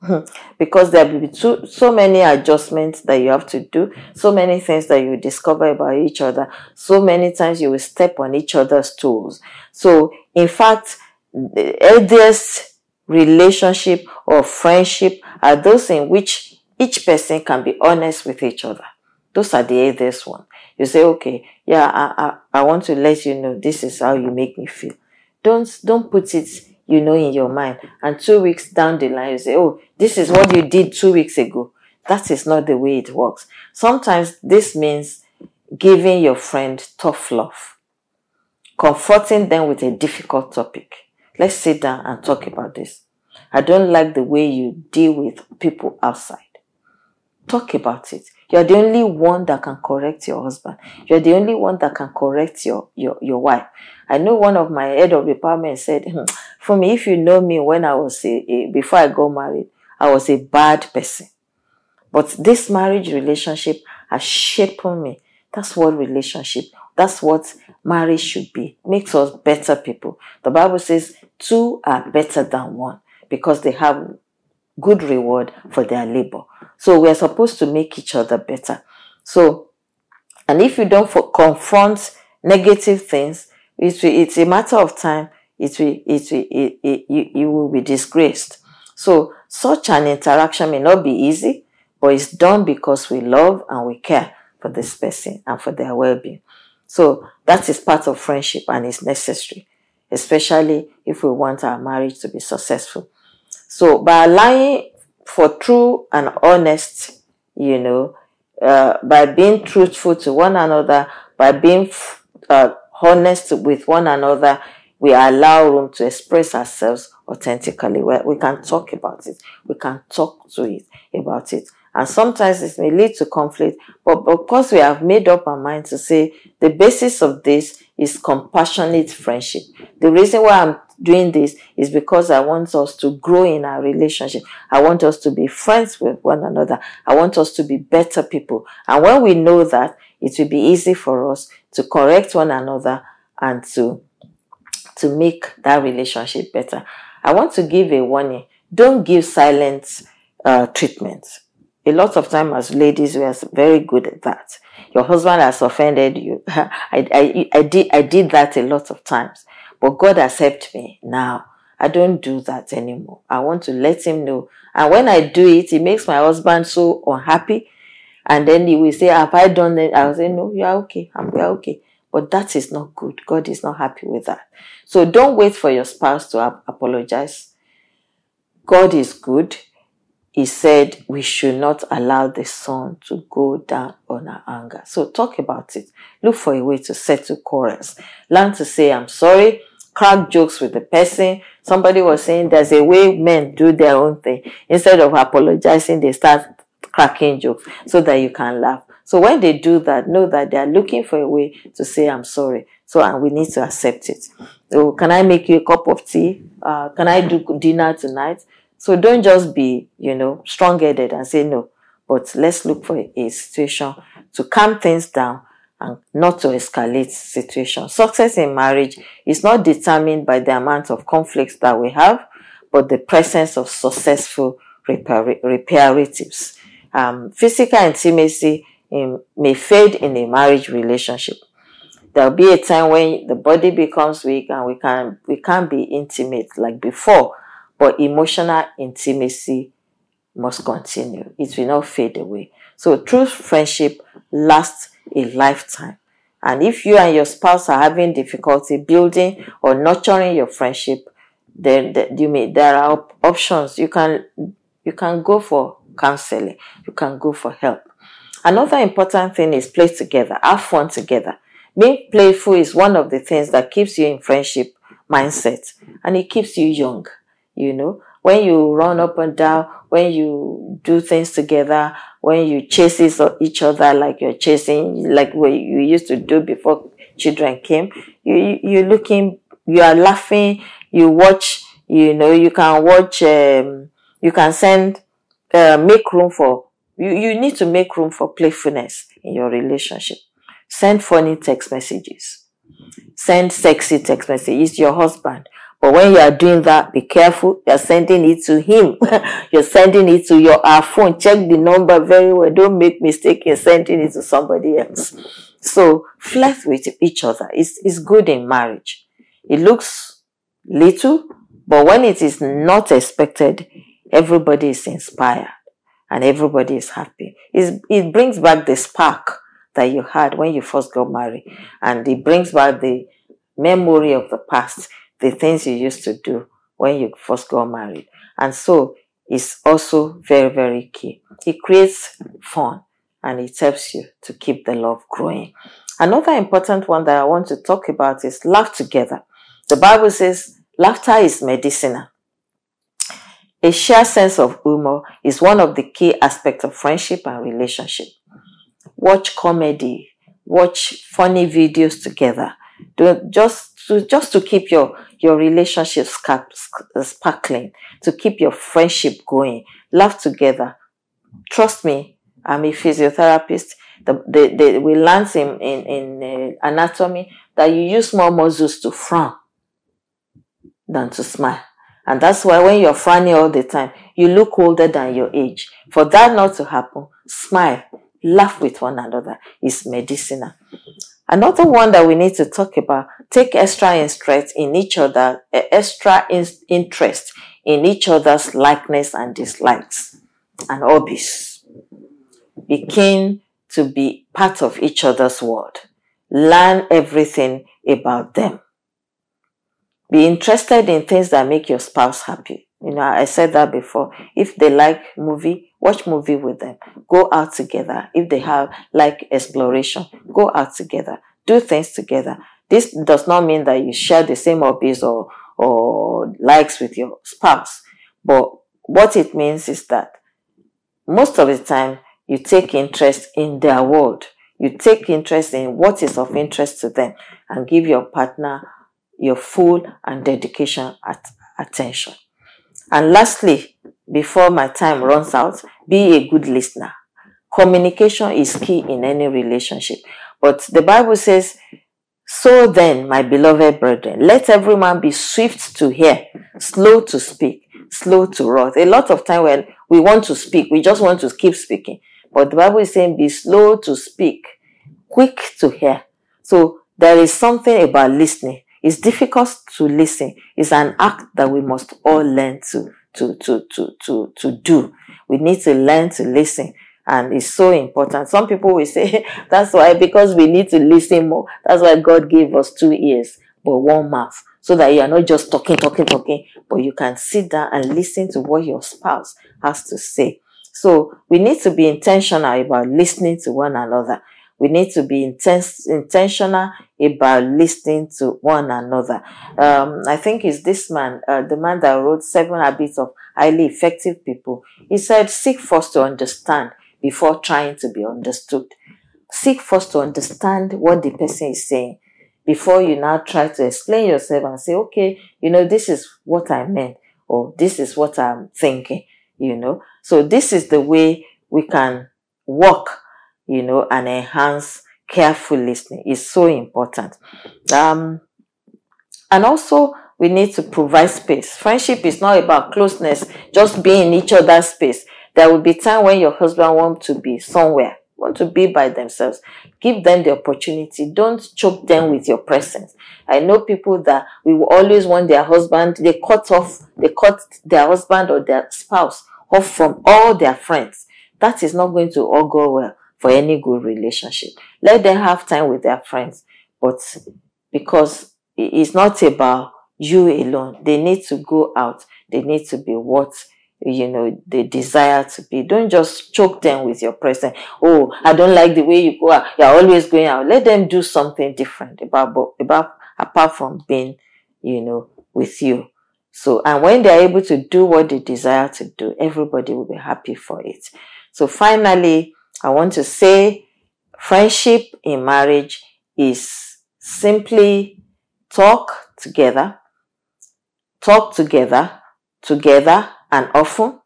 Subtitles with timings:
[0.58, 4.60] because there will be too, so many adjustments that you have to do, so many
[4.60, 8.54] things that you discover about each other, so many times you will step on each
[8.54, 9.40] other's toes.
[9.72, 10.98] So, in fact,
[11.32, 12.74] the healthiest
[13.06, 18.84] relationship or friendship are those in which each person can be honest with each other.
[19.32, 20.44] Those are the others one.
[20.78, 24.14] You say, okay, yeah, I, I, I want to let you know this is how
[24.14, 24.94] you make me feel.
[25.42, 26.48] Don't, don't put it,
[26.86, 27.78] you know, in your mind.
[28.02, 31.12] And two weeks down the line, you say, oh, this is what you did two
[31.12, 31.72] weeks ago.
[32.08, 33.46] That is not the way it works.
[33.72, 35.24] Sometimes this means
[35.76, 37.78] giving your friend tough love,
[38.78, 40.92] comforting them with a difficult topic.
[41.38, 43.02] Let's sit down and talk about this.
[43.52, 46.43] I don't like the way you deal with people outside.
[47.46, 48.24] Talk about it.
[48.50, 50.78] You're the only one that can correct your husband.
[51.06, 53.66] You're the only one that can correct your, your, your wife.
[54.08, 56.24] I know one of my head of department said, hmm,
[56.60, 59.66] for me, if you know me when I was a, a, before I got married,
[59.98, 61.28] I was a bad person.
[62.12, 65.20] But this marriage relationship has shaped me.
[65.52, 66.64] That's what relationship,
[66.96, 68.78] that's what marriage should be.
[68.84, 70.18] Makes us better people.
[70.42, 74.16] The Bible says two are better than one because they have
[74.80, 76.42] good reward for their labor.
[76.78, 78.82] So we're supposed to make each other better.
[79.22, 79.70] So,
[80.48, 85.30] and if you don't confront negative things, it's, it's a matter of time.
[85.58, 88.58] It will, it will, it, it, you, you will be disgraced.
[88.94, 91.64] So such an interaction may not be easy,
[92.00, 95.94] but it's done because we love and we care for this person and for their
[95.94, 96.42] well-being.
[96.86, 99.66] So that is part of friendship and is necessary,
[100.10, 103.08] especially if we want our marriage to be successful.
[103.76, 104.92] So by allowing
[105.26, 107.24] for true and honest,
[107.56, 108.16] you know,
[108.62, 111.90] uh, by being truthful to one another, by being
[112.48, 114.62] uh, honest with one another,
[115.00, 118.00] we allow room to express ourselves authentically.
[118.00, 119.42] We, we can talk about it.
[119.66, 121.68] We can talk to it about it.
[121.96, 125.86] And sometimes it may lead to conflict, but because we have made up our mind
[125.86, 129.62] to say the basis of this is compassionate friendship.
[130.00, 133.82] The reason why I'm doing this is because I want us to grow in our
[133.82, 134.42] relationship.
[134.70, 136.80] I want us to be friends with one another.
[137.06, 138.66] I want us to be better people.
[138.86, 143.02] And when we know that, it will be easy for us to correct one another
[143.40, 144.02] and to,
[144.96, 146.84] to make that relationship better.
[147.22, 148.44] I want to give a warning.
[148.72, 150.02] Don't give silent
[150.44, 151.26] uh, treatment
[151.86, 154.58] a lot of time as ladies, we are very good at that.
[154.94, 156.42] Your husband has offended you.
[156.48, 159.44] I, I, I did, I did that a lot of times,
[159.84, 161.44] but God accept me now.
[161.78, 163.20] I don't do that anymore.
[163.28, 164.48] I want to let him know.
[164.74, 167.68] And when I do it, it makes my husband so unhappy.
[168.24, 169.92] And then he will say, have I done it?
[169.92, 171.10] I will say, no, you are okay.
[171.14, 171.82] I'm we are okay.
[172.10, 173.20] But that is not good.
[173.26, 174.48] God is not happy with that.
[174.86, 177.52] So don't wait for your spouse to apologize.
[178.64, 179.54] God is good
[180.34, 184.82] he said we should not allow the sun to go down on our anger.
[184.84, 185.90] So talk about it.
[186.24, 187.94] Look for a way to settle quarrels.
[188.28, 189.60] Learn to say, I'm sorry.
[189.94, 191.40] Crack jokes with the person.
[191.62, 194.42] Somebody was saying there's a way men do their own thing.
[194.68, 196.46] Instead of apologizing, they start
[196.92, 198.82] cracking jokes so that you can laugh.
[199.04, 202.08] So when they do that, know that they are looking for a way to say,
[202.08, 202.66] I'm sorry.
[202.86, 204.26] So, and we need to accept it.
[204.70, 206.42] So, can I make you a cup of tea?
[206.62, 208.42] Uh, can I do dinner tonight?
[208.84, 211.70] So don't just be, you know, strong headed and say no,
[212.06, 213.94] but let's look for a situation
[214.34, 215.40] to calm things down
[215.84, 217.88] and not to escalate situation.
[217.88, 222.26] Success in marriage is not determined by the amount of conflicts that we have,
[222.72, 226.58] but the presence of successful repair- repairatives.
[226.92, 231.36] Um, physical intimacy in, may fade in a marriage relationship.
[232.12, 235.82] There'll be a time when the body becomes weak and we can we can't be
[235.82, 237.34] intimate like before
[237.78, 239.72] but emotional intimacy
[240.34, 241.32] must continue.
[241.38, 242.50] It will not fade away.
[242.76, 244.00] So true friendship
[244.32, 245.98] lasts a lifetime.
[246.42, 251.08] And if you and your spouse are having difficulty building or nurturing your friendship,
[251.54, 253.78] then you may there are options.
[253.78, 254.26] You can
[254.84, 256.58] you can go for counseling.
[256.86, 257.80] You can go for help.
[258.44, 260.38] Another important thing is play together.
[260.42, 261.38] Have fun together.
[261.78, 264.74] Being playful is one of the things that keeps you in friendship
[265.10, 267.06] mindset and it keeps you young
[267.54, 272.66] you know when you run up and down when you do things together when you
[272.66, 272.98] chase
[273.40, 277.90] each other like you're chasing like what you used to do before children came
[278.22, 283.90] you you're looking you are laughing you watch you know you can watch um,
[284.22, 285.02] you can send
[285.52, 290.18] uh, make room for you you need to make room for playfulness in your relationship.
[290.68, 292.46] Send funny text messages.
[293.16, 294.78] Send sexy text messages.
[294.78, 295.48] Your husband
[295.84, 297.60] but when you are doing that, be careful.
[297.66, 298.96] You're sending it to him.
[299.52, 301.20] You're sending it to your our phone.
[301.20, 302.50] Check the number very well.
[302.50, 305.14] Don't make mistake in sending it to somebody else.
[305.60, 307.50] So flirt with each other.
[307.52, 309.06] It's, it's good in marriage.
[309.46, 310.22] It looks
[310.64, 311.28] little,
[311.66, 313.66] but when it is not expected,
[314.10, 315.52] everybody is inspired
[316.10, 317.36] and everybody is happy.
[317.52, 319.38] It's, it brings back the spark
[319.74, 321.44] that you had when you first got married
[321.82, 323.06] and it brings back the
[323.58, 324.88] memory of the past
[325.20, 326.46] the things you used to do
[326.76, 328.06] when you first got married.
[328.38, 328.96] And so
[329.26, 331.22] it's also very, very key.
[331.46, 332.82] It creates fun
[333.22, 335.52] and it helps you to keep the love growing.
[335.98, 339.22] Another important one that I want to talk about is laugh together.
[339.68, 342.08] The Bible says laughter is medicinal.
[343.62, 348.08] A shared sense of humor is one of the key aspects of friendship and relationship.
[348.96, 350.10] watch comedy,
[350.44, 352.54] watch funny videos together.
[353.30, 359.64] Just to just to keep your your relationship sparkling, to keep your friendship going.
[359.92, 360.76] Laugh together.
[361.50, 363.74] Trust me, I'm a physiotherapist.
[364.04, 368.80] The, the, the, we learn in, in, in uh, anatomy that you use more muscles
[368.80, 369.34] to frown
[370.86, 371.62] than to smile.
[372.06, 375.70] And that's why when you're frowning all the time, you look older than your age.
[375.90, 377.82] For that not to happen, smile,
[378.22, 380.52] laugh with one another is medicinal.
[381.28, 385.64] Another one that we need to talk about, take extra interest in each other, eh,
[385.72, 386.26] extra
[386.68, 387.32] interest
[387.64, 390.16] in each other's likeness and dislikes
[390.68, 391.64] and hobbies.
[392.68, 395.78] Be keen to be part of each other's world.
[396.30, 398.60] Learn everything about them.
[400.10, 402.63] Be interested in things that make your spouse happy.
[402.84, 404.10] You know, I said that before.
[404.36, 406.76] If they like movie, watch movie with them.
[407.08, 408.10] Go out together.
[408.12, 411.18] If they have like exploration, go out together.
[411.46, 412.36] Do things together.
[412.68, 417.18] This does not mean that you share the same hobbies or, or likes with your
[417.22, 417.80] spouse.
[418.22, 418.50] But
[418.82, 420.12] what it means is that
[421.06, 424.24] most of the time you take interest in their world.
[424.58, 427.14] You take interest in what is of interest to them
[427.48, 428.68] and give your partner
[429.18, 431.24] your full and dedication at
[431.58, 432.14] attention.
[432.94, 433.76] And lastly,
[434.10, 436.92] before my time runs out, be a good listener.
[437.52, 439.98] Communication is key in any relationship.
[440.40, 441.58] But the Bible says,
[442.24, 446.24] So then, my beloved brethren, let every man be swift to hear,
[446.60, 448.76] slow to speak, slow to wrath.
[448.76, 451.98] A lot of time when we want to speak, we just want to keep speaking.
[452.32, 454.46] But the Bible is saying, be slow to speak,
[455.08, 456.04] quick to hear.
[456.44, 458.60] So there is something about listening.
[458.84, 460.34] It's difficult to listen.
[460.58, 464.92] It's an act that we must all learn to, to, to, to, to, to do.
[465.26, 466.74] We need to learn to listen.
[467.06, 468.28] And it's so important.
[468.28, 471.46] Some people will say, that's why, because we need to listen more.
[471.64, 474.38] That's why God gave us two ears, but one mouth.
[474.60, 477.94] So that you are not just talking, talking, talking, but you can sit down and
[477.94, 480.42] listen to what your spouse has to say.
[480.74, 484.22] So we need to be intentional about listening to one another.
[484.58, 489.22] We need to be intense, intentional about listening to one another.
[489.58, 493.66] Um, I think it's this man, uh, the man that wrote Seven Habits of Highly
[493.66, 494.62] Effective People.
[494.88, 496.70] He said, seek first to understand
[497.02, 498.66] before trying to be understood.
[499.32, 501.98] Seek first to understand what the person is saying
[502.46, 506.50] before you now try to explain yourself and say, okay, you know, this is what
[506.50, 509.04] I meant or this is what I'm thinking,
[509.38, 509.82] you know.
[510.02, 512.08] So this is the way we can
[512.46, 512.86] work
[513.46, 517.16] you know, and enhance careful listening is so important.
[517.72, 518.20] Um,
[519.30, 521.56] and also we need to provide space.
[521.56, 525.04] Friendship is not about closeness, just being in each other's space.
[525.34, 528.88] There will be time when your husband wants to be somewhere, want to be by
[528.90, 529.40] themselves.
[529.80, 531.10] Give them the opportunity.
[531.12, 532.94] Don't choke them with your presence.
[533.26, 537.40] I know people that we will always want their husband, they cut off, they cut
[537.64, 541.06] their husband or their spouse off from all their friends.
[541.40, 544.50] That is not going to all go well for any good relationship.
[544.82, 546.44] Let them have time with their friends,
[546.78, 546.98] but
[547.72, 552.04] because it's not about you alone, they need to go out.
[552.30, 553.32] They need to be what
[553.80, 555.62] you know they desire to be.
[555.62, 557.56] Don't just choke them with your presence.
[557.80, 559.46] Oh, I don't like the way you go out.
[559.58, 560.46] You're always going out.
[560.46, 564.16] Let them do something different about about apart from being,
[564.60, 565.86] you know, with you.
[566.30, 569.96] So, and when they're able to do what they desire to do, everybody will be
[569.96, 570.90] happy for it.
[571.32, 573.66] So finally, I want to say
[574.18, 575.84] friendship in marriage
[576.16, 576.50] is
[576.98, 578.02] simply
[578.48, 579.78] talk together,
[581.02, 582.00] talk together,
[582.40, 584.00] together and often,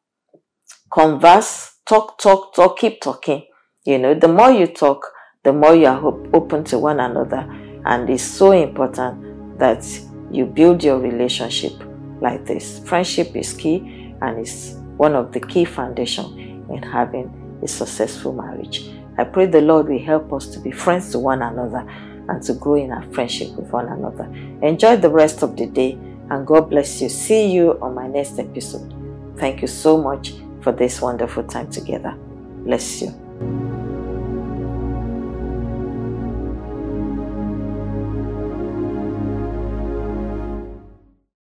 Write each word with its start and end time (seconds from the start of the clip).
converse, 0.93 1.77
talk, 1.87 2.19
talk, 2.19 2.53
talk, 2.53 2.81
keep 2.81 3.01
talking. 3.01 3.47
You 3.85 3.99
know, 3.99 4.15
the 4.15 4.27
more 4.27 4.51
you 4.51 4.67
talk, 4.67 5.07
the 5.45 5.53
more 5.53 5.77
you 5.77 5.87
are 5.87 6.05
open 6.35 6.65
to 6.65 6.81
one 6.81 6.99
another. 6.99 7.49
And 7.87 8.11
it's 8.11 8.25
so 8.25 8.51
important 8.51 9.61
that 9.61 9.87
you 10.33 10.47
build 10.47 10.83
your 10.83 10.99
relationship 10.99 11.75
like 12.21 12.45
this. 12.45 12.81
Friendship 12.81 13.37
is 13.37 13.53
key 13.53 14.17
and 14.21 14.41
it's 14.41 14.73
one 14.97 15.15
of 15.15 15.31
the 15.31 15.39
key 15.39 15.65
foundation 15.65 16.67
in 16.69 16.83
having 16.83 17.48
a 17.63 17.69
successful 17.69 18.33
marriage. 18.33 18.91
I 19.17 19.25
pray 19.25 19.47
the 19.47 19.61
Lord 19.61 19.89
will 19.89 19.99
help 19.99 20.33
us 20.33 20.47
to 20.49 20.61
be 20.61 20.71
friends 20.71 21.11
to 21.13 21.19
one 21.19 21.43
another 21.43 21.87
and 22.29 22.43
to 22.45 22.55
grow 22.55 22.75
in 22.75 22.93
our 22.93 23.03
friendship 23.13 23.51
with 23.53 23.71
one 23.73 23.89
another. 23.89 24.25
Enjoy 24.63 24.97
the 24.97 25.11
rest 25.11 25.43
of 25.43 25.57
the 25.57 25.67
day 25.67 25.99
and 26.31 26.47
God 26.47 26.71
bless 26.71 27.01
you. 27.01 27.09
See 27.09 27.51
you 27.51 27.79
on 27.81 27.95
my 27.95 28.07
next 28.07 28.39
episode. 28.39 28.95
Thank 29.37 29.63
you 29.63 29.69
so 29.69 30.01
much 30.01 30.35
for 30.61 30.73
this 30.73 31.01
wonderful 31.01 31.45
time 31.45 31.71
together. 31.71 32.15
Bless 32.65 33.03
you. 33.03 33.78